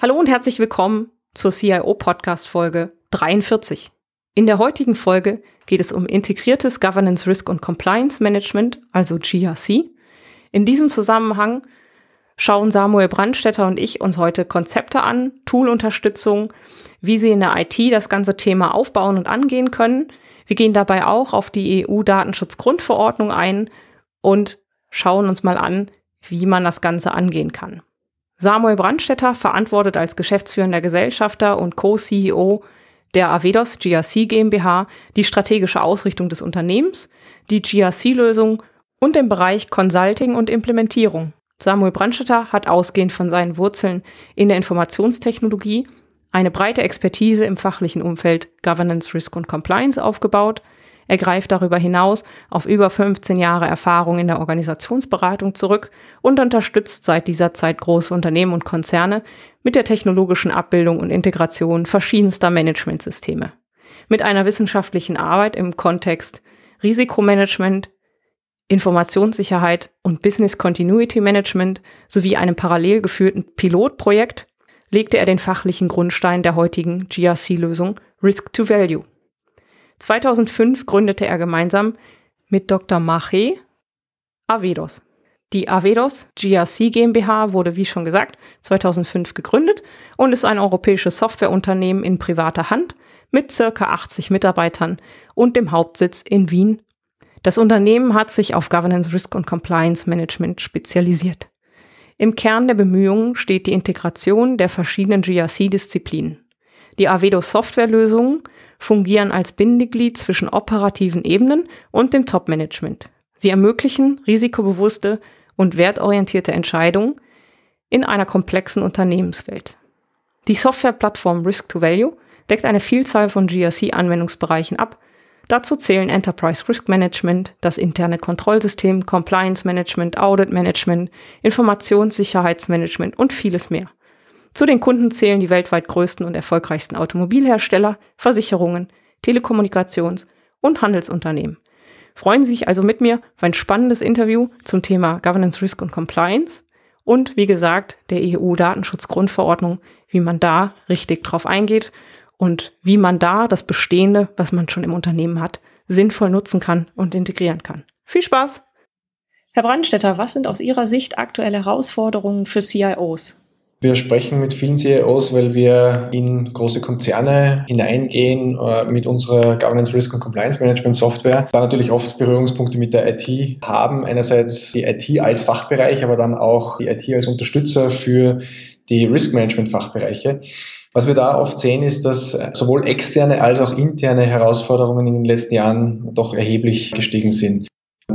[0.00, 3.90] Hallo und herzlich willkommen zur CIO Podcast Folge 43.
[4.36, 9.90] In der heutigen Folge geht es um integriertes Governance Risk und Compliance Management, also GRC.
[10.52, 11.66] In diesem Zusammenhang
[12.36, 16.52] schauen Samuel Brandstetter und ich uns heute Konzepte an, Toolunterstützung,
[17.00, 20.06] wie Sie in der IT das ganze Thema aufbauen und angehen können.
[20.46, 23.68] Wir gehen dabei auch auf die EU-Datenschutzgrundverordnung ein
[24.20, 25.90] und schauen uns mal an,
[26.28, 27.82] wie man das Ganze angehen kann.
[28.40, 32.62] Samuel Brandstetter verantwortet als geschäftsführender Gesellschafter und Co-CEO
[33.14, 34.86] der Avedos GRC GmbH
[35.16, 37.08] die strategische Ausrichtung des Unternehmens,
[37.50, 38.62] die GRC-Lösung
[39.00, 41.32] und den Bereich Consulting und Implementierung.
[41.60, 44.04] Samuel Brandstetter hat ausgehend von seinen Wurzeln
[44.36, 45.88] in der Informationstechnologie
[46.30, 50.62] eine breite Expertise im fachlichen Umfeld Governance, Risk und Compliance aufgebaut–
[51.08, 57.04] er greift darüber hinaus auf über 15 Jahre Erfahrung in der Organisationsberatung zurück und unterstützt
[57.04, 59.22] seit dieser Zeit große Unternehmen und Konzerne
[59.62, 63.52] mit der technologischen Abbildung und Integration verschiedenster Managementsysteme.
[64.08, 66.42] Mit einer wissenschaftlichen Arbeit im Kontext
[66.82, 67.90] Risikomanagement,
[68.68, 74.46] Informationssicherheit und Business Continuity Management sowie einem parallel geführten Pilotprojekt
[74.90, 79.04] legte er den fachlichen Grundstein der heutigen GRC-Lösung Risk to Value.
[79.98, 81.94] 2005 gründete er gemeinsam
[82.48, 83.00] mit Dr.
[83.00, 83.54] Mache
[84.46, 85.02] Avedos.
[85.52, 89.82] Die Avedos GRC GmbH wurde, wie schon gesagt, 2005 gegründet
[90.16, 92.94] und ist ein europäisches Softwareunternehmen in privater Hand
[93.30, 94.98] mit circa 80 Mitarbeitern
[95.34, 96.82] und dem Hauptsitz in Wien.
[97.42, 101.48] Das Unternehmen hat sich auf Governance, Risk und Compliance Management spezialisiert.
[102.18, 106.44] Im Kern der Bemühungen steht die Integration der verschiedenen GRC-Disziplinen.
[106.98, 108.42] Die Avedos Softwarelösungen
[108.78, 113.10] fungieren als Bindeglied zwischen operativen Ebenen und dem Top-Management.
[113.36, 115.20] Sie ermöglichen risikobewusste
[115.56, 117.16] und wertorientierte Entscheidungen
[117.90, 119.76] in einer komplexen Unternehmenswelt.
[120.46, 122.16] Die Softwareplattform Risk to Value
[122.48, 124.98] deckt eine Vielzahl von GRC-Anwendungsbereichen ab.
[125.48, 131.10] Dazu zählen Enterprise Risk Management, das interne Kontrollsystem, Compliance Management, Audit Management,
[131.42, 133.90] Informationssicherheitsmanagement und vieles mehr.
[134.54, 138.88] Zu den Kunden zählen die weltweit größten und erfolgreichsten Automobilhersteller, Versicherungen,
[139.24, 140.26] Telekommunikations-
[140.60, 141.58] und Handelsunternehmen.
[142.14, 145.92] Freuen Sie sich also mit mir auf ein spannendes Interview zum Thema Governance, Risk und
[145.92, 146.64] Compliance
[147.04, 151.92] und wie gesagt der EU-Datenschutzgrundverordnung, wie man da richtig drauf eingeht
[152.36, 156.90] und wie man da das Bestehende, was man schon im Unternehmen hat, sinnvoll nutzen kann
[156.96, 157.84] und integrieren kann.
[158.04, 158.62] Viel Spaß!
[159.52, 163.44] Herr Brandstetter, was sind aus Ihrer Sicht aktuelle Herausforderungen für CIOs?
[163.80, 169.94] Wir sprechen mit vielen CEOs, weil wir in große Konzerne hineingehen äh, mit unserer Governance
[169.94, 171.48] Risk und Compliance Management Software.
[171.52, 174.04] Da natürlich oft Berührungspunkte mit der IT haben.
[174.04, 178.40] Einerseits die IT als Fachbereich, aber dann auch die IT als Unterstützer für
[178.88, 180.40] die Risk Management Fachbereiche.
[180.92, 185.24] Was wir da oft sehen, ist, dass sowohl externe als auch interne Herausforderungen in den
[185.24, 187.68] letzten Jahren doch erheblich gestiegen sind.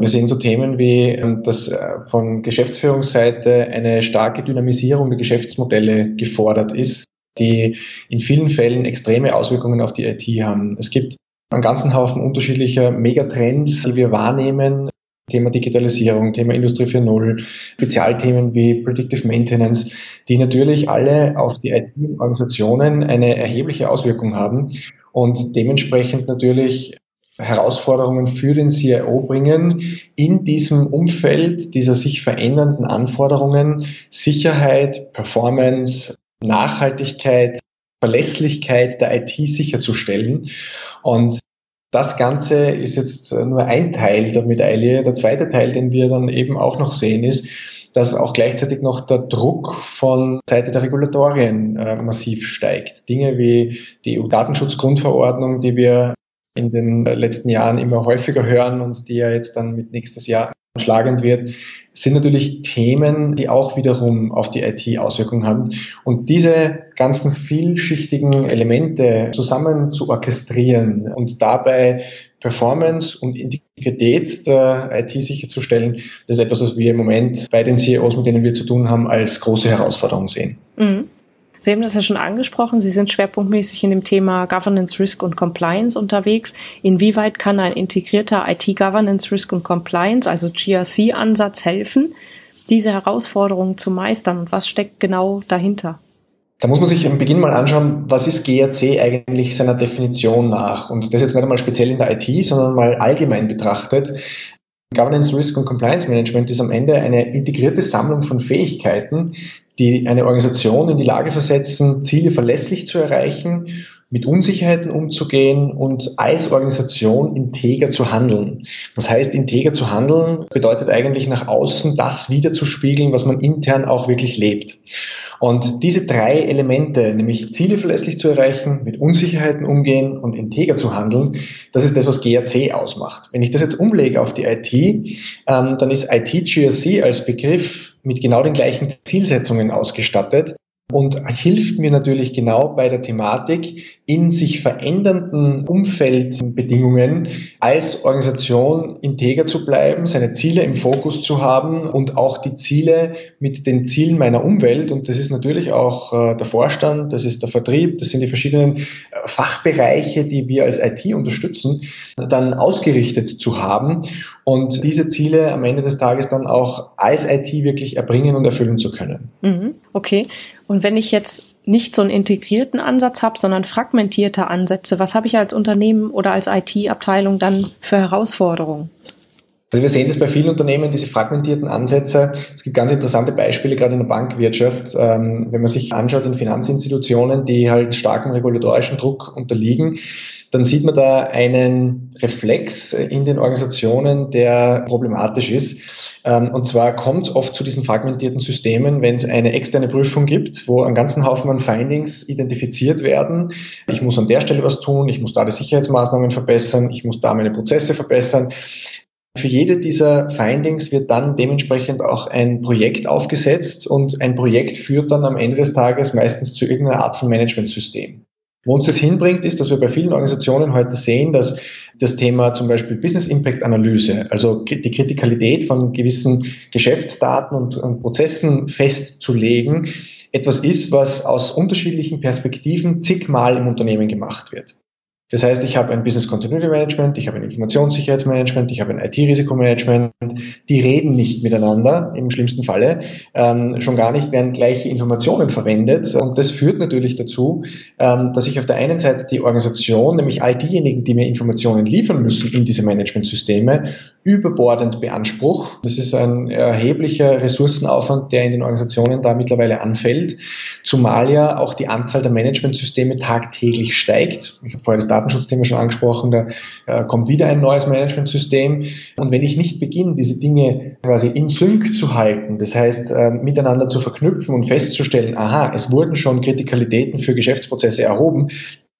[0.03, 6.15] Wir sehen so Themen wie, ähm, dass äh, von Geschäftsführungsseite eine starke Dynamisierung der Geschäftsmodelle
[6.15, 7.05] gefordert ist,
[7.39, 7.77] die
[8.09, 10.75] in vielen Fällen extreme Auswirkungen auf die IT haben.
[10.77, 11.15] Es gibt
[11.53, 14.89] einen ganzen Haufen unterschiedlicher Megatrends, die wir wahrnehmen.
[15.31, 19.89] Thema Digitalisierung, Thema Industrie 4.0, Spezialthemen wie Predictive Maintenance,
[20.27, 24.73] die natürlich alle auf die IT-Organisationen eine erhebliche Auswirkung haben
[25.13, 26.97] und dementsprechend natürlich
[27.37, 37.59] Herausforderungen für den CIO bringen, in diesem Umfeld dieser sich verändernden Anforderungen Sicherheit, Performance, Nachhaltigkeit,
[37.99, 40.49] Verlässlichkeit der IT sicherzustellen.
[41.01, 41.39] Und
[41.91, 45.03] das Ganze ist jetzt nur ein Teil der Medaille.
[45.03, 47.47] Der zweite Teil, den wir dann eben auch noch sehen, ist,
[47.93, 53.07] dass auch gleichzeitig noch der Druck von Seite der Regulatorien äh, massiv steigt.
[53.07, 56.15] Dinge wie die EU-Datenschutzgrundverordnung, die wir
[56.55, 60.51] in den letzten Jahren immer häufiger hören und die ja jetzt dann mit nächstes Jahr
[60.77, 61.51] schlagend wird,
[61.93, 65.69] sind natürlich Themen, die auch wiederum auf die IT Auswirkungen haben.
[66.03, 72.05] Und diese ganzen vielschichtigen Elemente zusammen zu orchestrieren und dabei
[72.39, 77.77] Performance und Integrität der IT sicherzustellen, das ist etwas, was wir im Moment bei den
[77.77, 80.57] CEOs, mit denen wir zu tun haben, als große Herausforderung sehen.
[80.75, 81.05] Mhm.
[81.63, 82.81] Sie haben das ja schon angesprochen.
[82.81, 86.53] Sie sind schwerpunktmäßig in dem Thema Governance, Risk und Compliance unterwegs.
[86.81, 92.15] Inwieweit kann ein integrierter IT-Governance, Risk und Compliance, also GRC-Ansatz helfen,
[92.69, 95.99] diese Herausforderungen zu meistern und was steckt genau dahinter?
[96.59, 100.89] Da muss man sich am Beginn mal anschauen, was ist GRC eigentlich seiner Definition nach?
[100.89, 104.19] Und das jetzt nicht einmal speziell in der IT, sondern mal allgemein betrachtet.
[104.93, 109.35] Governance, Risk und Compliance Management ist am Ende eine integrierte Sammlung von Fähigkeiten,
[109.79, 116.19] die eine Organisation in die Lage versetzen, Ziele verlässlich zu erreichen, mit Unsicherheiten umzugehen und
[116.19, 118.67] als Organisation integer zu handeln.
[118.95, 120.45] Was heißt integer zu handeln?
[120.53, 124.77] Bedeutet eigentlich nach außen das wiederzuspiegeln, was man intern auch wirklich lebt.
[125.43, 130.95] Und diese drei Elemente, nämlich Ziele verlässlich zu erreichen, mit Unsicherheiten umgehen und integer zu
[130.95, 131.35] handeln,
[131.73, 133.27] das ist das, was GRC ausmacht.
[133.33, 138.21] Wenn ich das jetzt umlege auf die IT, ähm, dann ist IT-GRC als Begriff mit
[138.21, 140.55] genau den gleichen Zielsetzungen ausgestattet
[140.93, 147.27] und hilft mir natürlich genau bei der Thematik, in sich verändernden Umfeldbedingungen
[147.59, 153.15] als Organisation integer zu bleiben, seine Ziele im Fokus zu haben und auch die Ziele
[153.39, 157.43] mit den Zielen meiner Umwelt, und das ist natürlich auch äh, der Vorstand, das ist
[157.43, 158.85] der Vertrieb, das sind die verschiedenen äh,
[159.25, 161.83] Fachbereiche, die wir als IT unterstützen,
[162.17, 164.03] dann ausgerichtet zu haben
[164.43, 168.77] und diese Ziele am Ende des Tages dann auch als IT wirklich erbringen und erfüllen
[168.77, 169.29] zu können.
[169.41, 170.27] Mhm, okay.
[170.73, 175.27] Und wenn ich jetzt nicht so einen integrierten Ansatz habe, sondern fragmentierte Ansätze, was habe
[175.27, 178.89] ich als Unternehmen oder als IT-Abteilung dann für Herausforderungen?
[179.73, 182.33] Also wir sehen das bei vielen Unternehmen, diese fragmentierten Ansätze.
[182.53, 184.93] Es gibt ganz interessante Beispiele, gerade in der Bankwirtschaft.
[184.95, 189.97] Ähm, wenn man sich anschaut in Finanzinstitutionen, die halt starkem regulatorischen Druck unterliegen,
[190.51, 195.81] dann sieht man da einen Reflex in den Organisationen, der problematisch ist.
[196.23, 200.27] Ähm, und zwar kommt es oft zu diesen fragmentierten Systemen, wenn es eine externe Prüfung
[200.27, 203.53] gibt, wo ein ganzen Haufen an Findings identifiziert werden.
[203.89, 207.19] Ich muss an der Stelle was tun, ich muss da die Sicherheitsmaßnahmen verbessern, ich muss
[207.19, 208.53] da meine Prozesse verbessern.
[209.35, 215.11] Für jede dieser Findings wird dann dementsprechend auch ein Projekt aufgesetzt und ein Projekt führt
[215.11, 218.25] dann am Ende des Tages meistens zu irgendeiner Art von Managementsystem.
[218.63, 221.59] Wo uns das hinbringt, ist, dass wir bei vielen Organisationen heute sehen, dass
[221.99, 228.01] das Thema zum Beispiel Business Impact Analyse, also die Kritikalität von gewissen Geschäftsdaten und, und
[228.01, 229.93] Prozessen festzulegen,
[230.31, 234.75] etwas ist, was aus unterschiedlichen Perspektiven zigmal im Unternehmen gemacht wird.
[235.33, 238.99] Das heißt, ich habe ein Business Continuity Management, ich habe ein Informationssicherheitsmanagement, ich habe ein
[238.99, 240.11] IT-Risikomanagement.
[240.69, 243.01] Die reden nicht miteinander im schlimmsten Falle.
[243.33, 246.13] Ähm, schon gar nicht werden gleiche Informationen verwendet.
[246.13, 247.63] Und das führt natürlich dazu,
[247.97, 251.87] ähm, dass ich auf der einen Seite die Organisation, nämlich all diejenigen, die mir Informationen
[251.87, 255.79] liefern müssen in diese Managementsysteme, überbordend beanspruche.
[255.81, 260.37] Das ist ein erheblicher Ressourcenaufwand, der in den Organisationen da mittlerweile anfällt.
[260.83, 264.59] Zumal ja auch die Anzahl der Managementsysteme tagtäglich steigt.
[264.63, 266.47] Ich habe vorher das Datenschutzthema schon angesprochen, da
[266.85, 268.85] äh, kommt wieder ein neues Managementsystem.
[269.19, 273.31] Und wenn ich nicht beginne, diese Dinge quasi in Sync zu halten, das heißt äh,
[273.31, 278.49] miteinander zu verknüpfen und festzustellen, aha, es wurden schon Kritikalitäten für Geschäftsprozesse erhoben,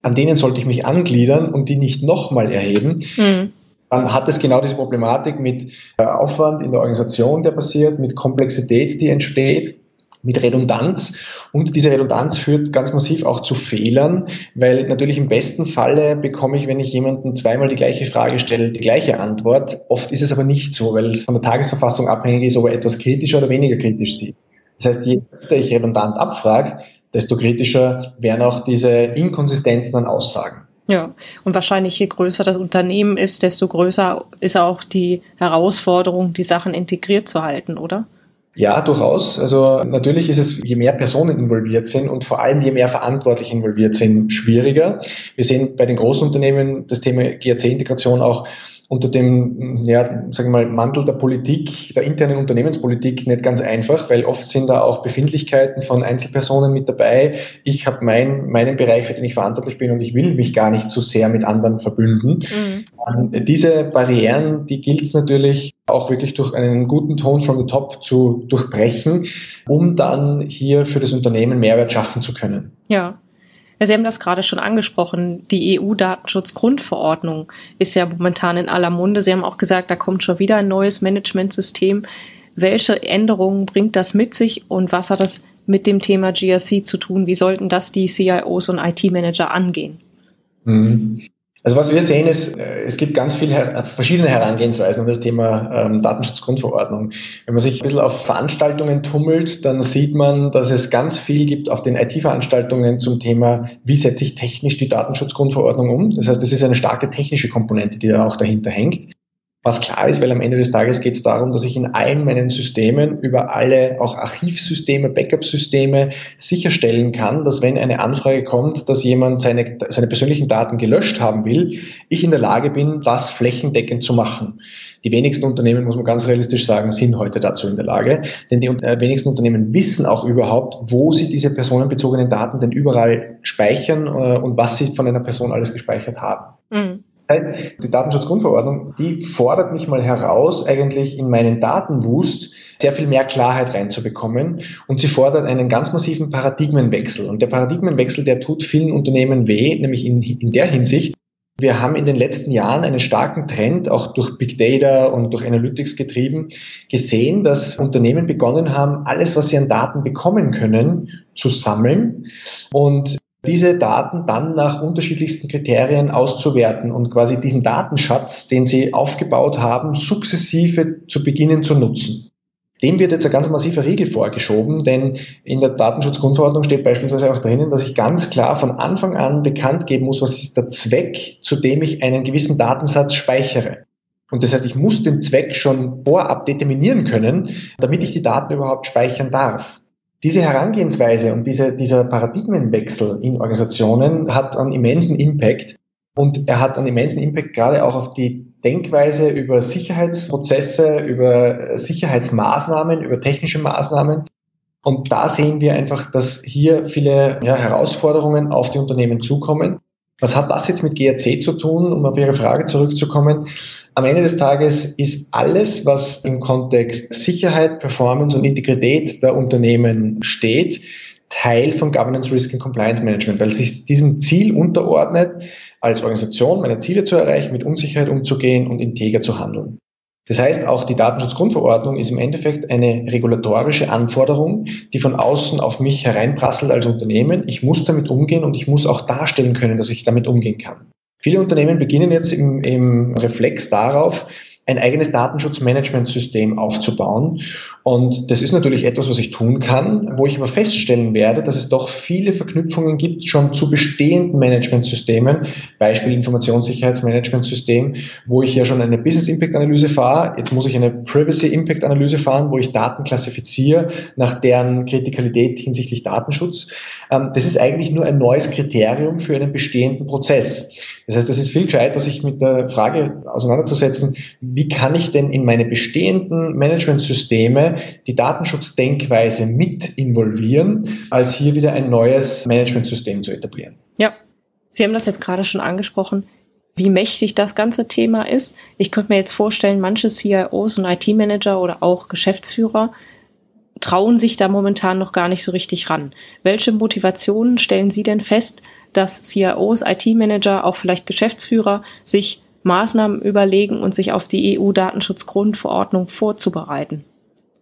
[0.01, 3.03] an denen sollte ich mich angliedern und die nicht nochmal erheben.
[3.17, 3.51] Mhm
[3.89, 8.15] dann hat es genau diese Problematik mit äh, Aufwand in der Organisation, der passiert, mit
[8.15, 9.75] Komplexität, die entsteht
[10.23, 11.13] mit Redundanz.
[11.51, 16.57] Und diese Redundanz führt ganz massiv auch zu Fehlern, weil natürlich im besten Falle bekomme
[16.57, 19.81] ich, wenn ich jemanden zweimal die gleiche Frage stelle, die gleiche Antwort.
[19.89, 22.73] Oft ist es aber nicht so, weil es von der Tagesverfassung abhängig ist, ob er
[22.73, 24.35] etwas kritischer oder weniger kritisch sieht.
[24.77, 26.79] Das heißt, je öfter ich redundant abfrage,
[27.13, 30.67] desto kritischer werden auch diese Inkonsistenzen an Aussagen.
[30.87, 31.13] Ja,
[31.45, 36.73] und wahrscheinlich je größer das Unternehmen ist, desto größer ist auch die Herausforderung, die Sachen
[36.73, 38.05] integriert zu halten, oder?
[38.55, 39.39] Ja, durchaus.
[39.39, 43.51] Also natürlich ist es, je mehr Personen involviert sind und vor allem je mehr Verantwortliche
[43.51, 45.01] involviert sind, schwieriger.
[45.35, 48.47] Wir sehen bei den großen Unternehmen das Thema GRC-Integration auch
[48.89, 54.09] unter dem, ja, sagen wir mal, Mantel der Politik, der internen Unternehmenspolitik nicht ganz einfach,
[54.09, 57.39] weil oft sind da auch Befindlichkeiten von Einzelpersonen mit dabei.
[57.63, 60.69] Ich habe mein, meinen Bereich, für den ich verantwortlich bin und ich will mich gar
[60.69, 62.43] nicht zu so sehr mit anderen verbünden.
[62.43, 63.45] Mhm.
[63.45, 68.03] Diese Barrieren, die gilt es natürlich auch wirklich durch einen guten Ton from the top
[68.03, 69.27] zu durchbrechen,
[69.67, 72.73] um dann hier für das Unternehmen Mehrwert schaffen zu können.
[72.87, 73.19] Ja.
[73.79, 75.47] Sie haben das gerade schon angesprochen.
[75.49, 79.23] Die EU-Datenschutzgrundverordnung ist ja momentan in aller Munde.
[79.23, 82.03] Sie haben auch gesagt, da kommt schon wieder ein neues Managementsystem.
[82.55, 86.97] Welche Änderungen bringt das mit sich und was hat das mit dem Thema GRC zu
[86.97, 87.25] tun?
[87.25, 89.99] Wie sollten das die CIOs und IT-Manager angehen?
[90.63, 91.29] Mhm.
[91.65, 95.71] Also was wir sehen ist, äh, es gibt ganz viele verschiedene Herangehensweisen an das Thema
[95.73, 97.11] ähm, Datenschutzgrundverordnung.
[97.45, 101.45] Wenn man sich ein bisschen auf Veranstaltungen tummelt, dann sieht man, dass es ganz viel
[101.45, 106.15] gibt auf den IT-Veranstaltungen zum Thema, wie setze ich technisch die Datenschutzgrundverordnung um.
[106.15, 109.13] Das heißt, es ist eine starke technische Komponente, die da auch dahinter hängt.
[109.65, 112.25] Was klar ist, weil am Ende des Tages geht es darum, dass ich in allen
[112.25, 119.05] meinen Systemen über alle auch Archivsysteme, Backup-Systeme sicherstellen kann, dass wenn eine Anfrage kommt, dass
[119.05, 121.79] jemand seine, seine persönlichen Daten gelöscht haben will,
[122.09, 124.59] ich in der Lage bin, das flächendeckend zu machen.
[125.05, 128.59] Die wenigsten Unternehmen, muss man ganz realistisch sagen, sind heute dazu in der Lage, denn
[128.59, 134.07] die äh, wenigsten Unternehmen wissen auch überhaupt, wo sie diese personenbezogenen Daten denn überall speichern
[134.07, 136.55] äh, und was sie von einer Person alles gespeichert haben.
[136.69, 143.07] Mhm heißt, die Datenschutzgrundverordnung, die fordert mich mal heraus, eigentlich in meinen Datenwust sehr viel
[143.07, 147.29] mehr Klarheit reinzubekommen und sie fordert einen ganz massiven Paradigmenwechsel.
[147.29, 151.15] Und der Paradigmenwechsel, der tut vielen Unternehmen weh, nämlich in, in der Hinsicht,
[151.59, 155.45] wir haben in den letzten Jahren einen starken Trend, auch durch Big Data und durch
[155.45, 156.49] Analytics getrieben,
[156.89, 162.25] gesehen, dass Unternehmen begonnen haben, alles, was sie an Daten bekommen können, zu sammeln
[162.71, 169.57] und diese Daten dann nach unterschiedlichsten Kriterien auszuwerten und quasi diesen Datenschatz, den sie aufgebaut
[169.59, 172.31] haben, sukzessive zu beginnen zu nutzen.
[172.81, 177.39] Dem wird jetzt ein ganz massiver Riegel vorgeschoben, denn in der Datenschutzgrundverordnung steht beispielsweise auch
[177.39, 181.37] drinnen, dass ich ganz klar von Anfang an bekannt geben muss, was ist der Zweck,
[181.41, 183.85] zu dem ich einen gewissen Datensatz speichere.
[184.31, 188.53] Und das heißt, ich muss den Zweck schon vorab determinieren können, damit ich die Daten
[188.53, 189.79] überhaupt speichern darf.
[190.23, 195.77] Diese Herangehensweise und diese, dieser Paradigmenwechsel in Organisationen hat einen immensen Impact.
[196.15, 203.01] Und er hat einen immensen Impact gerade auch auf die Denkweise über Sicherheitsprozesse, über Sicherheitsmaßnahmen,
[203.01, 204.25] über technische Maßnahmen.
[204.83, 209.79] Und da sehen wir einfach, dass hier viele ja, Herausforderungen auf die Unternehmen zukommen.
[210.23, 213.49] Was hat das jetzt mit GRC zu tun, um auf Ihre Frage zurückzukommen?
[213.93, 220.23] Am Ende des Tages ist alles, was im Kontext Sicherheit, Performance und Integrität der Unternehmen
[220.23, 220.79] steht,
[221.27, 225.43] Teil von Governance, Risk and Compliance Management, weil sich diesem Ziel unterordnet,
[225.81, 229.79] als Organisation meine Ziele zu erreichen, mit Unsicherheit umzugehen und integer zu handeln.
[230.27, 235.81] Das heißt, auch die Datenschutzgrundverordnung ist im Endeffekt eine regulatorische Anforderung, die von außen auf
[235.81, 237.43] mich hereinprasselt als Unternehmen.
[237.47, 240.91] Ich muss damit umgehen und ich muss auch darstellen können, dass ich damit umgehen kann.
[241.19, 244.27] Viele Unternehmen beginnen jetzt im, im Reflex darauf,
[244.65, 247.41] ein eigenes Datenschutzmanagementsystem aufzubauen.
[247.83, 251.57] Und das ist natürlich etwas, was ich tun kann, wo ich aber feststellen werde, dass
[251.57, 255.47] es doch viele Verknüpfungen gibt schon zu bestehenden Managementsystemen,
[255.79, 260.37] Beispiel Informationssicherheitsmanagementsystem, wo ich ja schon eine Business Impact Analyse fahre.
[260.37, 265.59] Jetzt muss ich eine Privacy Impact Analyse fahren, wo ich Daten klassifiziere nach deren Kritikalität
[265.59, 266.67] hinsichtlich Datenschutz.
[267.11, 270.73] Ähm, das ist eigentlich nur ein neues Kriterium für einen bestehenden Prozess.
[271.07, 275.31] Das heißt, es ist viel gescheiter, sich mit der Frage auseinanderzusetzen, wie kann ich denn
[275.31, 283.31] in meine bestehenden Managementsysteme die Datenschutzdenkweise mit involvieren, als hier wieder ein neues Managementsystem zu
[283.31, 283.75] etablieren.
[283.97, 284.13] Ja,
[284.69, 286.23] Sie haben das jetzt gerade schon angesprochen,
[286.75, 288.57] wie mächtig das ganze Thema ist.
[288.77, 292.91] Ich könnte mir jetzt vorstellen, manche CIOs und IT-Manager oder auch Geschäftsführer
[293.79, 296.13] trauen sich da momentan noch gar nicht so richtig ran.
[296.41, 298.61] Welche Motivationen stellen Sie denn fest,
[298.93, 307.03] dass CIOs, IT-Manager, auch vielleicht Geschäftsführer sich Maßnahmen überlegen und sich auf die EU-Datenschutzgrundverordnung vorzubereiten.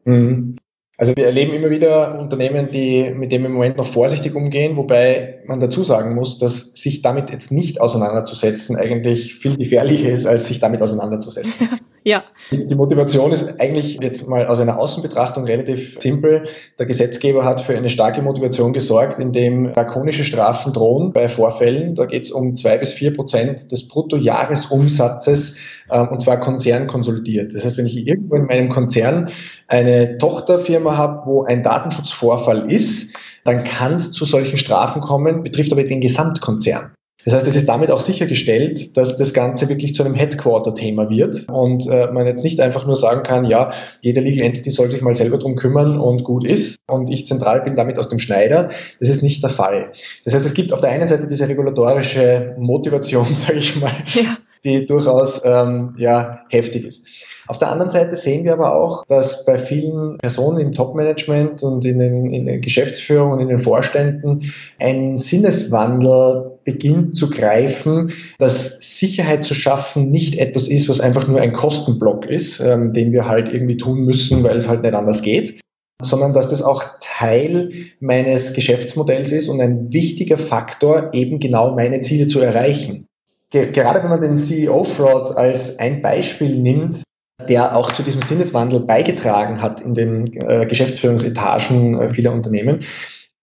[0.05, 0.57] Mhm.
[0.97, 5.39] Also wir erleben immer wieder Unternehmen, die mit dem im Moment noch vorsichtig umgehen, wobei
[5.47, 10.47] man dazu sagen muss, dass sich damit jetzt nicht auseinanderzusetzen eigentlich viel gefährlicher ist, als
[10.47, 11.69] sich damit auseinanderzusetzen.
[12.03, 12.23] Ja.
[12.51, 16.47] Die Motivation ist eigentlich jetzt mal aus einer Außenbetrachtung relativ simpel.
[16.79, 21.93] Der Gesetzgeber hat für eine starke Motivation gesorgt, indem drakonische Strafen drohen bei Vorfällen.
[21.93, 25.57] Da geht es um zwei bis vier Prozent des Bruttojahresumsatzes
[25.89, 27.53] äh, und zwar konzernkonsolidiert.
[27.53, 29.29] Das heißt, wenn ich irgendwo in meinem Konzern
[29.67, 35.71] eine Tochterfirma habe, wo ein Datenschutzvorfall ist, dann kann es zu solchen Strafen kommen, betrifft
[35.71, 36.93] aber den Gesamtkonzern.
[37.25, 41.47] Das heißt, es ist damit auch sichergestellt, dass das Ganze wirklich zu einem Headquarter-Thema wird
[41.49, 45.01] und äh, man jetzt nicht einfach nur sagen kann, ja, jede Legal Entity soll sich
[45.01, 48.69] mal selber drum kümmern und gut ist und ich zentral bin damit aus dem Schneider.
[48.99, 49.91] Das ist nicht der Fall.
[50.25, 54.37] Das heißt, es gibt auf der einen Seite diese regulatorische Motivation, sage ich mal, ja.
[54.63, 57.07] die durchaus ähm, ja, heftig ist.
[57.47, 61.83] Auf der anderen Seite sehen wir aber auch, dass bei vielen Personen im Top-Management und
[61.83, 68.79] in, den, in der Geschäftsführung und in den Vorständen ein Sinneswandel beginnt zu greifen, dass
[68.99, 73.27] Sicherheit zu schaffen nicht etwas ist, was einfach nur ein Kostenblock ist, ähm, den wir
[73.27, 75.61] halt irgendwie tun müssen, weil es halt nicht anders geht,
[76.01, 82.01] sondern dass das auch Teil meines Geschäftsmodells ist und ein wichtiger Faktor, eben genau meine
[82.01, 83.07] Ziele zu erreichen.
[83.51, 87.03] gerade wenn man den CEO-Fraud als ein Beispiel nimmt,
[87.49, 92.83] der auch zu diesem Sinneswandel beigetragen hat in den äh, Geschäftsführungsetagen äh, vieler Unternehmen,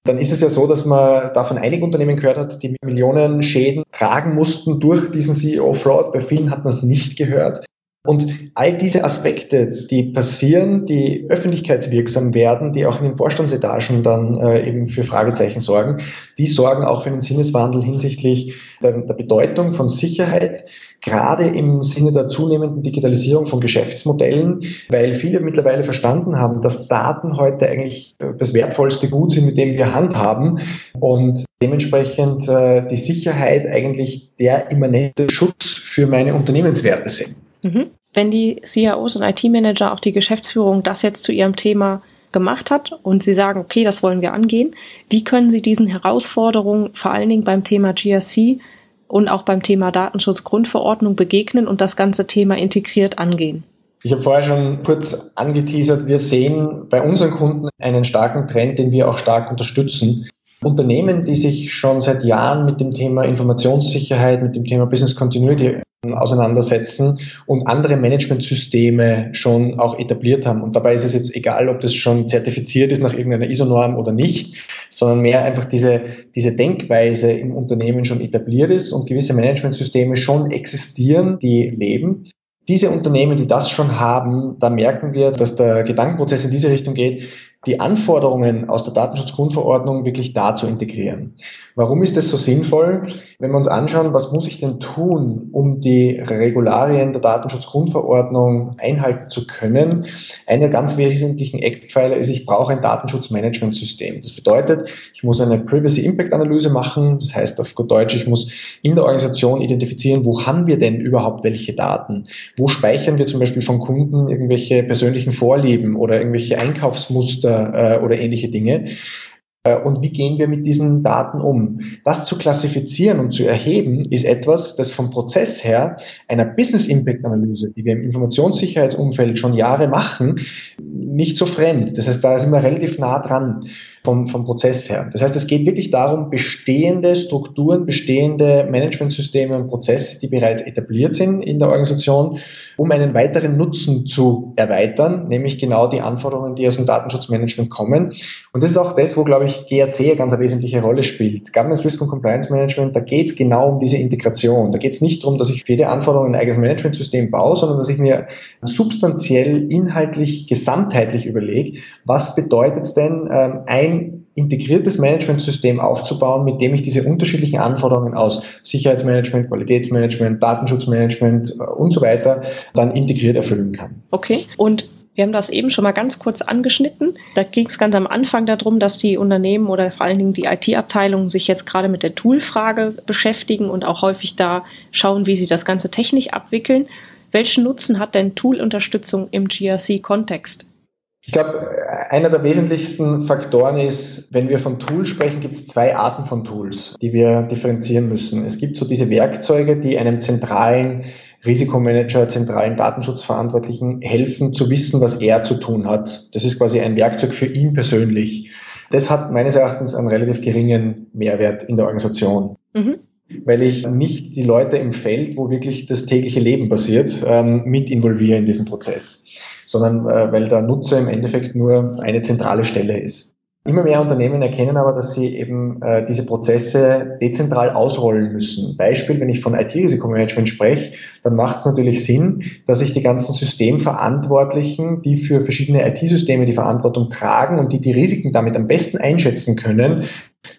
[0.08, 3.42] dann ist es ja so, dass man da von einigen Unternehmen gehört hat, die Millionen
[3.42, 6.12] Schäden tragen mussten durch diesen CEO-Fraud.
[6.12, 7.66] Bei vielen hat man es nicht gehört.
[8.06, 14.40] Und all diese Aspekte, die passieren, die öffentlichkeitswirksam werden, die auch in den Vorstandsetagen dann
[14.40, 16.00] äh, eben für Fragezeichen sorgen,
[16.38, 20.64] die sorgen auch für einen Sinneswandel hinsichtlich der, der Bedeutung von Sicherheit,
[21.00, 27.36] gerade im Sinne der zunehmenden Digitalisierung von Geschäftsmodellen, weil viele mittlerweile verstanden haben, dass Daten
[27.36, 30.60] heute eigentlich äh, das wertvollste Gut sind, mit dem wir handhaben
[30.98, 37.36] und dementsprechend äh, die Sicherheit eigentlich der immanente Schutz für meine Unternehmenswerte sind.
[37.62, 37.86] Mhm.
[38.14, 42.92] Wenn die CIOs und IT-Manager, auch die Geschäftsführung, das jetzt zu ihrem Thema gemacht hat
[43.02, 44.74] und sie sagen, okay, das wollen wir angehen,
[45.08, 48.60] wie können sie diesen Herausforderungen vor allen Dingen beim Thema GRC
[49.06, 53.64] und auch beim Thema Datenschutzgrundverordnung begegnen und das ganze Thema integriert angehen?
[54.02, 58.92] Ich habe vorher schon kurz angeteasert, wir sehen bei unseren Kunden einen starken Trend, den
[58.92, 60.28] wir auch stark unterstützen.
[60.62, 65.76] Unternehmen, die sich schon seit Jahren mit dem Thema Informationssicherheit, mit dem Thema Business Continuity
[66.06, 70.62] auseinandersetzen und andere Managementsysteme schon auch etabliert haben.
[70.62, 74.12] Und dabei ist es jetzt egal, ob das schon zertifiziert ist nach irgendeiner ISO-Norm oder
[74.12, 74.54] nicht,
[74.90, 76.00] sondern mehr einfach diese,
[76.36, 82.30] diese Denkweise im Unternehmen schon etabliert ist und gewisse Managementsysteme schon existieren, die leben.
[82.68, 86.94] Diese Unternehmen, die das schon haben, da merken wir, dass der Gedankenprozess in diese Richtung
[86.94, 87.22] geht,
[87.66, 91.34] die Anforderungen aus der Datenschutzgrundverordnung wirklich da zu integrieren.
[91.74, 93.02] Warum ist das so sinnvoll?
[93.38, 99.30] Wenn wir uns anschauen, was muss ich denn tun, um die Regularien der Datenschutzgrundverordnung einhalten
[99.30, 100.06] zu können?
[100.46, 104.22] Einer ganz wesentlichen Eckpfeiler ist, ich brauche ein Datenschutzmanagementsystem.
[104.22, 107.18] Das bedeutet, ich muss eine Privacy Impact Analyse machen.
[107.18, 108.50] Das heißt auf gut Deutsch, ich muss
[108.82, 112.24] in der Organisation identifizieren, wo haben wir denn überhaupt welche Daten?
[112.56, 118.18] Wo speichern wir zum Beispiel von Kunden irgendwelche persönlichen Vorlieben oder irgendwelche Einkaufsmuster äh, oder
[118.18, 118.96] ähnliche Dinge?
[119.68, 121.80] Äh, und wie gehen wir mit diesen Daten um?
[122.04, 127.24] Das zu klassifizieren und zu erheben, ist etwas, das vom Prozess her einer Business Impact
[127.24, 130.40] Analyse, die wir im Informationssicherheitsumfeld schon Jahre machen,
[130.80, 131.98] nicht so fremd.
[131.98, 133.68] Das heißt, da sind wir relativ nah dran
[134.08, 135.10] vom, vom Prozess her.
[135.12, 141.14] Das heißt, es geht wirklich darum, bestehende Strukturen, bestehende Managementsysteme und Prozesse, die bereits etabliert
[141.14, 142.38] sind in der Organisation,
[142.78, 148.14] um einen weiteren Nutzen zu erweitern, nämlich genau die Anforderungen, die aus dem Datenschutzmanagement kommen.
[148.52, 151.52] Und das ist auch das, wo, glaube ich, GRC eine ganz wesentliche Rolle spielt.
[151.52, 154.72] Governance Risk und Compliance Management, da geht es genau um diese Integration.
[154.72, 157.76] Da geht es nicht darum, dass ich für jede Anforderung ein eigenes Managementsystem baue, sondern
[157.76, 158.28] dass ich mir
[158.62, 163.97] substanziell, inhaltlich, gesamtheitlich überlege, was bedeutet es denn, ähm, ein
[164.38, 171.90] integriertes Managementsystem aufzubauen, mit dem ich diese unterschiedlichen Anforderungen aus Sicherheitsmanagement, Qualitätsmanagement, Datenschutzmanagement äh, und
[171.90, 172.42] so weiter
[172.74, 174.02] dann integriert erfüllen kann.
[174.10, 174.46] Okay.
[174.56, 177.18] Und wir haben das eben schon mal ganz kurz angeschnitten.
[177.34, 180.44] Da ging es ganz am Anfang darum, dass die Unternehmen oder vor allen Dingen die
[180.44, 185.48] IT-Abteilungen sich jetzt gerade mit der Tool-Frage beschäftigen und auch häufig da schauen, wie sie
[185.48, 186.86] das Ganze technisch abwickeln.
[187.32, 190.67] Welchen Nutzen hat denn Tool-Unterstützung im GRC-Kontext?
[191.28, 191.68] Ich glaube,
[192.08, 196.42] einer der wesentlichsten Faktoren ist, wenn wir von Tools sprechen, gibt es zwei Arten von
[196.42, 198.46] Tools, die wir differenzieren müssen.
[198.46, 201.04] Es gibt so diese Werkzeuge, die einem zentralen
[201.44, 206.30] Risikomanager, zentralen Datenschutzverantwortlichen helfen zu wissen, was er zu tun hat.
[206.32, 208.50] Das ist quasi ein Werkzeug für ihn persönlich.
[208.90, 212.56] Das hat meines Erachtens einen relativ geringen Mehrwert in der Organisation.
[212.72, 213.00] Mhm
[213.44, 217.90] weil ich nicht die Leute im Feld, wo wirklich das tägliche Leben passiert, ähm, mit
[217.90, 219.27] involviere in diesem Prozess
[219.68, 223.36] sondern äh, weil der Nutzer im Endeffekt nur eine zentrale Stelle ist.
[223.64, 228.78] Immer mehr Unternehmen erkennen aber, dass sie eben äh, diese Prozesse dezentral ausrollen müssen.
[228.78, 233.34] Beispiel, wenn ich von IT-Risikomanagement spreche, dann macht es natürlich Sinn, dass ich die ganzen
[233.34, 238.96] Systemverantwortlichen, die für verschiedene IT-Systeme die Verantwortung tragen und die die Risiken damit am besten
[238.96, 240.04] einschätzen können,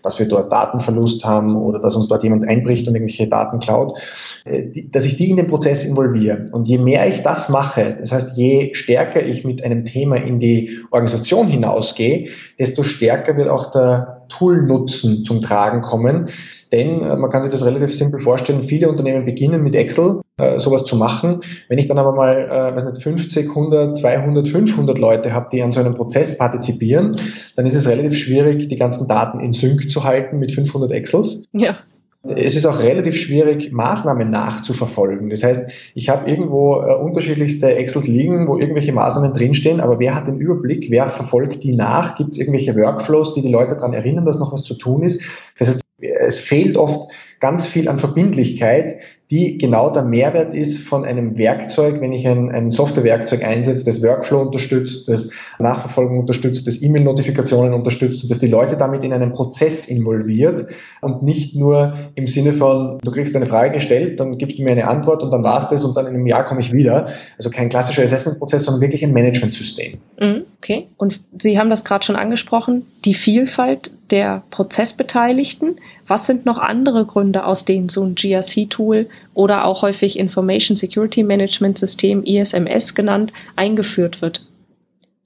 [0.03, 3.97] dass wir dort Datenverlust haben oder dass uns dort jemand einbricht und irgendwelche Daten klaut,
[4.45, 6.47] äh, dass ich die in den Prozess involviere.
[6.51, 10.39] Und je mehr ich das mache, das heißt, je stärker ich mit einem Thema in
[10.39, 16.29] die Organisation hinausgehe, desto stärker wird auch der Tool-Nutzen zum Tragen kommen.
[16.71, 20.59] Denn äh, man kann sich das relativ simpel vorstellen, viele Unternehmen beginnen mit Excel äh,
[20.59, 21.41] sowas zu machen.
[21.67, 25.61] Wenn ich dann aber mal, äh, weiß nicht, 50, 100, 200, 500 Leute habe, die
[25.61, 27.15] an so einem Prozess partizipieren,
[27.55, 31.45] dann ist es relativ schwierig, die ganzen Daten in Sync zu halten mit 500 Excels.
[31.53, 31.77] Ja.
[32.21, 35.29] Es ist auch relativ schwierig, Maßnahmen nachzuverfolgen.
[35.29, 40.15] Das heißt, ich habe irgendwo äh, unterschiedlichste Excels liegen, wo irgendwelche Maßnahmen drinstehen, aber wer
[40.15, 42.17] hat den Überblick, wer verfolgt die nach?
[42.17, 45.21] Gibt es irgendwelche Workflows, die die Leute daran erinnern, dass noch was zu tun ist?
[45.57, 48.97] Das heißt, es fehlt oft ganz viel an Verbindlichkeit,
[49.31, 54.01] die genau der Mehrwert ist von einem Werkzeug, wenn ich ein, ein Softwarewerkzeug einsetze, das
[54.01, 59.33] Workflow unterstützt, das Nachverfolgung unterstützt, das E-Mail-Notifikationen unterstützt und das die Leute damit in einen
[59.33, 60.65] Prozess involviert
[61.01, 64.71] und nicht nur im Sinne von, du kriegst eine Frage gestellt, dann gibst du mir
[64.71, 67.09] eine Antwort und dann war's das und dann in einem Jahr komme ich wieder.
[67.37, 69.99] Also kein klassischer Assessment-Prozess, sondern wirklich ein Management-System.
[70.19, 70.87] Mhm, okay.
[70.97, 75.79] Und Sie haben das gerade schon angesprochen, die Vielfalt der Prozessbeteiligten.
[76.09, 81.21] Was sind noch andere Gründe, aus denen so ein GRC-Tool oder auch häufig Information Security
[81.21, 84.43] Management System, ISMS genannt, eingeführt wird?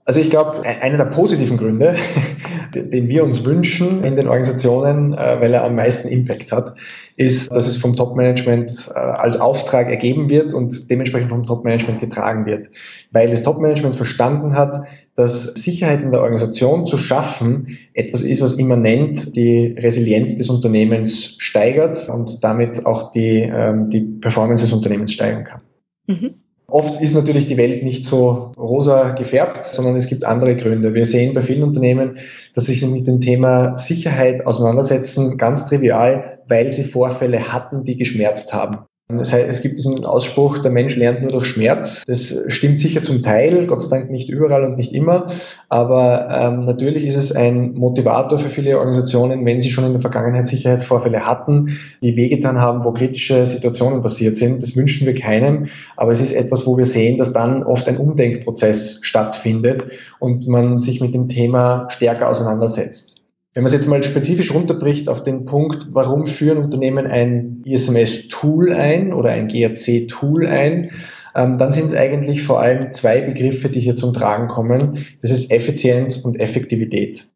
[0.04, 1.96] Also ich glaube, einer der positiven Gründe,
[2.76, 6.76] den wir uns wünschen in den Organisationen, äh, weil er am meisten Impact hat,
[7.15, 12.46] ist, dass es vom Top-Management äh, als Auftrag ergeben wird und dementsprechend vom Top-Management getragen
[12.46, 12.67] wird.
[13.12, 18.54] Weil das Top-Management verstanden hat, dass Sicherheit in der Organisation zu schaffen etwas ist, was
[18.54, 25.13] immanent die Resilienz des Unternehmens steigert und damit auch die, ähm, die Performance des Unternehmens
[25.13, 25.62] steigern kann.
[26.08, 26.36] Mhm.
[26.65, 30.95] Oft ist natürlich die Welt nicht so rosa gefärbt, sondern es gibt andere Gründe.
[30.95, 32.17] Wir sehen bei vielen Unternehmen,
[32.56, 38.54] dass sich mit dem Thema Sicherheit auseinandersetzen, ganz trivial, weil sie Vorfälle hatten, die geschmerzt
[38.54, 38.86] haben.
[39.19, 42.04] Es gibt diesen Ausspruch, der Mensch lernt nur durch Schmerz.
[42.08, 45.28] Das stimmt sicher zum Teil, Gott sei Dank nicht überall und nicht immer.
[45.69, 50.02] Aber ähm, natürlich ist es ein Motivator für viele Organisationen, wenn sie schon in der
[50.02, 54.62] Vergangenheit Sicherheitsvorfälle hatten, die wehgetan haben, wo kritische Situationen passiert sind.
[54.62, 55.67] Das wünschen wir keinem.
[55.97, 59.86] Aber es ist etwas, wo wir sehen, dass dann oft ein Umdenkprozess stattfindet
[60.19, 63.23] und man sich mit dem Thema stärker auseinandersetzt.
[63.54, 68.74] Wenn man es jetzt mal spezifisch runterbricht auf den Punkt, warum führen Unternehmen ein ISMS-Tool
[68.74, 70.92] ein oder ein GRC-Tool ein,
[71.36, 75.06] ähm, dann sind es eigentlich vor allem zwei Begriffe, die hier zum Tragen kommen.
[75.22, 77.28] Das ist Effizienz und Effektivität.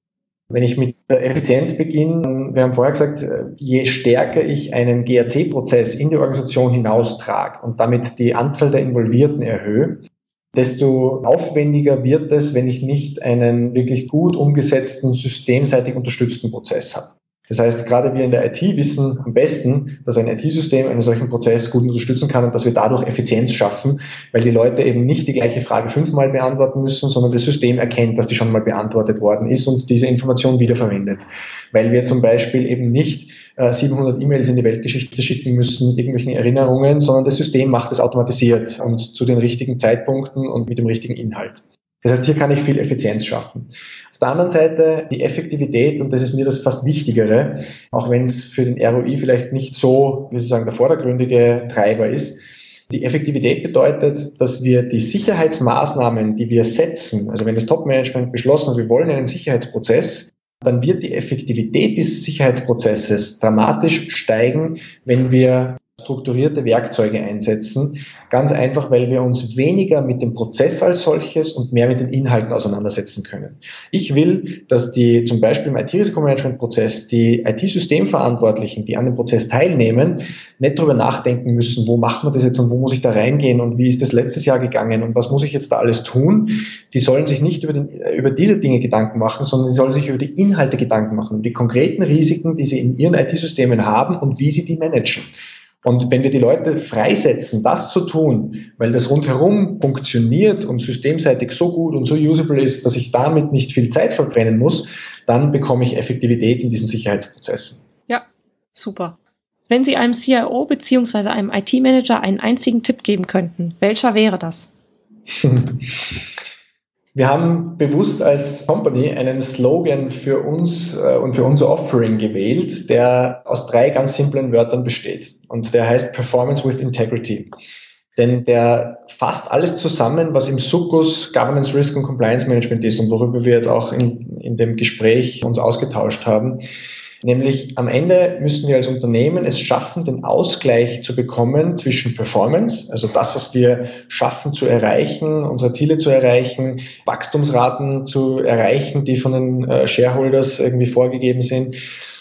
[0.49, 3.27] Wenn ich mit der Effizienz beginne, wir haben vorher gesagt,
[3.57, 9.41] je stärker ich einen GRC-Prozess in die Organisation hinaustrage und damit die Anzahl der Involvierten
[9.41, 9.99] erhöhe,
[10.57, 17.17] desto aufwendiger wird es, wenn ich nicht einen wirklich gut umgesetzten, systemseitig unterstützten Prozess habe.
[17.47, 21.29] Das heißt, gerade wir in der IT wissen am besten, dass ein IT-System einen solchen
[21.29, 24.01] Prozess gut unterstützen kann und dass wir dadurch Effizienz schaffen,
[24.33, 28.17] weil die Leute eben nicht die gleiche Frage fünfmal beantworten müssen, sondern das System erkennt,
[28.17, 31.19] dass die schon mal beantwortet worden ist und diese Information wiederverwendet.
[31.71, 35.97] Weil wir zum Beispiel eben nicht 700 äh, E-Mails in die Weltgeschichte schicken müssen mit
[35.97, 40.77] irgendwelchen Erinnerungen, sondern das System macht es automatisiert und zu den richtigen Zeitpunkten und mit
[40.77, 41.63] dem richtigen Inhalt.
[42.03, 43.69] Das heißt, hier kann ich viel Effizienz schaffen.
[44.11, 48.25] Auf der anderen Seite die Effektivität, und das ist mir das fast Wichtigere, auch wenn
[48.25, 52.39] es für den ROI vielleicht nicht so, wie Sie sagen, der vordergründige Treiber ist.
[52.91, 58.69] Die Effektivität bedeutet, dass wir die Sicherheitsmaßnahmen, die wir setzen, also wenn das Top-Management beschlossen
[58.69, 65.77] hat, wir wollen einen Sicherheitsprozess, dann wird die Effektivität dieses Sicherheitsprozesses dramatisch steigen, wenn wir
[65.99, 68.05] strukturierte Werkzeuge einsetzen.
[68.29, 72.09] Ganz einfach, weil wir uns weniger mit dem Prozess als solches und mehr mit den
[72.09, 73.57] Inhalten auseinandersetzen können.
[73.89, 80.21] Ich will, dass die zum Beispiel im IT-Risikomanagement-Prozess die IT-Systemverantwortlichen, die an dem Prozess teilnehmen,
[80.59, 83.59] nicht darüber nachdenken müssen, wo machen wir das jetzt und wo muss ich da reingehen
[83.59, 86.51] und wie ist das letztes Jahr gegangen und was muss ich jetzt da alles tun.
[86.93, 90.07] Die sollen sich nicht über, den, über diese Dinge Gedanken machen, sondern die sollen sich
[90.07, 94.37] über die Inhalte Gedanken machen, die konkreten Risiken, die sie in ihren IT-Systemen haben und
[94.37, 95.23] wie sie die managen.
[95.83, 101.51] Und wenn wir die Leute freisetzen, das zu tun, weil das rundherum funktioniert und systemseitig
[101.51, 104.87] so gut und so usable ist, dass ich damit nicht viel Zeit verbrennen muss,
[105.27, 107.89] dann bekomme ich Effektivität in diesen Sicherheitsprozessen.
[108.07, 108.23] Ja,
[108.73, 109.17] super.
[109.69, 111.29] Wenn Sie einem CIO bzw.
[111.29, 114.73] einem IT-Manager einen einzigen Tipp geben könnten, welcher wäre das?
[117.17, 122.91] Wir haben bewusst als Company einen Slogan für uns äh, und für unser Offering gewählt,
[122.91, 125.33] der aus drei ganz simplen Wörtern besteht.
[125.47, 127.49] Und der heißt Performance with Integrity.
[128.19, 133.09] Denn der fasst alles zusammen, was im Sukkus Governance, Risk und Compliance Management ist und
[133.09, 136.59] worüber wir jetzt auch in, in dem Gespräch uns ausgetauscht haben.
[137.23, 142.91] Nämlich am Ende müssen wir als Unternehmen es schaffen, den Ausgleich zu bekommen zwischen Performance,
[142.91, 149.17] also das, was wir schaffen zu erreichen, unsere Ziele zu erreichen, Wachstumsraten zu erreichen, die
[149.17, 151.75] von den äh, Shareholders irgendwie vorgegeben sind.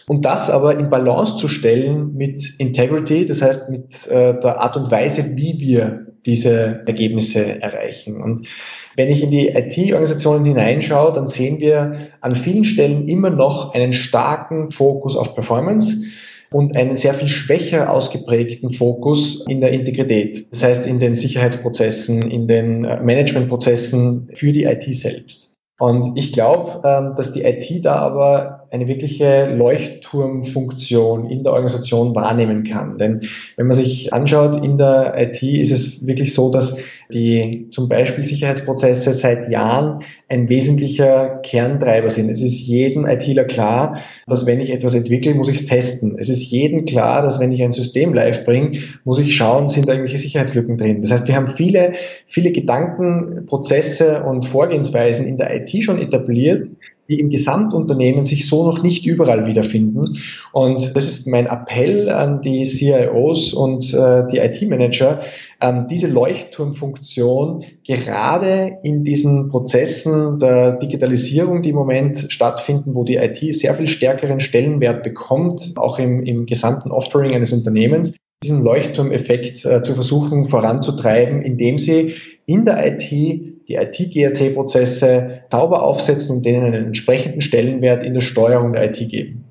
[0.09, 4.77] Und das aber in Balance zu stellen mit Integrity, das heißt mit äh, der Art
[4.77, 8.21] und Weise, wie wir diese Ergebnisse erreichen.
[8.21, 8.49] Und
[8.97, 13.93] wenn ich in die IT-Organisationen hineinschaue, dann sehen wir an vielen Stellen immer noch einen
[13.93, 16.03] starken Fokus auf Performance
[16.51, 20.51] und einen sehr viel schwächer ausgeprägten Fokus in der Integrität.
[20.51, 25.55] Das heißt, in den Sicherheitsprozessen, in den äh, Managementprozessen für die IT selbst.
[25.79, 32.15] Und ich glaube, ähm, dass die IT da aber eine wirkliche Leuchtturmfunktion in der Organisation
[32.15, 32.99] wahrnehmen kann.
[32.99, 33.23] Denn
[33.57, 36.79] wenn man sich anschaut, in der IT ist es wirklich so, dass
[37.13, 42.31] die zum Beispiel Sicherheitsprozesse seit Jahren ein wesentlicher Kerntreiber sind.
[42.31, 46.17] Es ist jedem ITler klar, dass wenn ich etwas entwickle, muss ich es testen.
[46.19, 49.87] Es ist jedem klar, dass wenn ich ein System live bringe, muss ich schauen, sind
[49.87, 51.03] da irgendwelche Sicherheitslücken drin.
[51.03, 51.93] Das heißt, wir haben viele,
[52.27, 56.69] viele Gedanken, Prozesse und Vorgehensweisen in der IT schon etabliert,
[57.09, 60.19] die im Gesamtunternehmen sich so noch nicht überall wiederfinden.
[60.53, 65.21] Und das ist mein Appell an die CIOs und äh, die IT-Manager,
[65.61, 73.17] ähm, diese Leuchtturmfunktion gerade in diesen Prozessen der Digitalisierung, die im Moment stattfinden, wo die
[73.17, 79.65] IT sehr viel stärkeren Stellenwert bekommt, auch im, im gesamten Offering eines Unternehmens, diesen Leuchtturmeffekt
[79.65, 82.15] äh, zu versuchen voranzutreiben, indem sie
[82.45, 88.73] in der IT die IT-GRC-Prozesse sauber aufsetzen und denen einen entsprechenden Stellenwert in der Steuerung
[88.73, 89.45] der IT geben.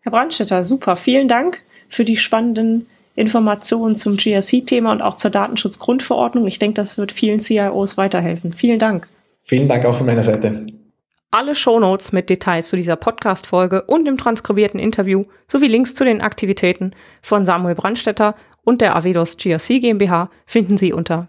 [0.00, 0.96] Herr Brandstetter, super.
[0.96, 6.46] Vielen Dank für die spannenden Informationen zum GRC-Thema und auch zur Datenschutzgrundverordnung.
[6.46, 8.52] Ich denke, das wird vielen CIOs weiterhelfen.
[8.52, 9.08] Vielen Dank.
[9.44, 10.66] Vielen Dank auch von meiner Seite.
[11.30, 16.20] Alle Shownotes mit Details zu dieser Podcast-Folge und dem transkribierten Interview sowie Links zu den
[16.20, 21.28] Aktivitäten von Samuel Brandstetter und der Avedos GRC GmbH finden Sie unter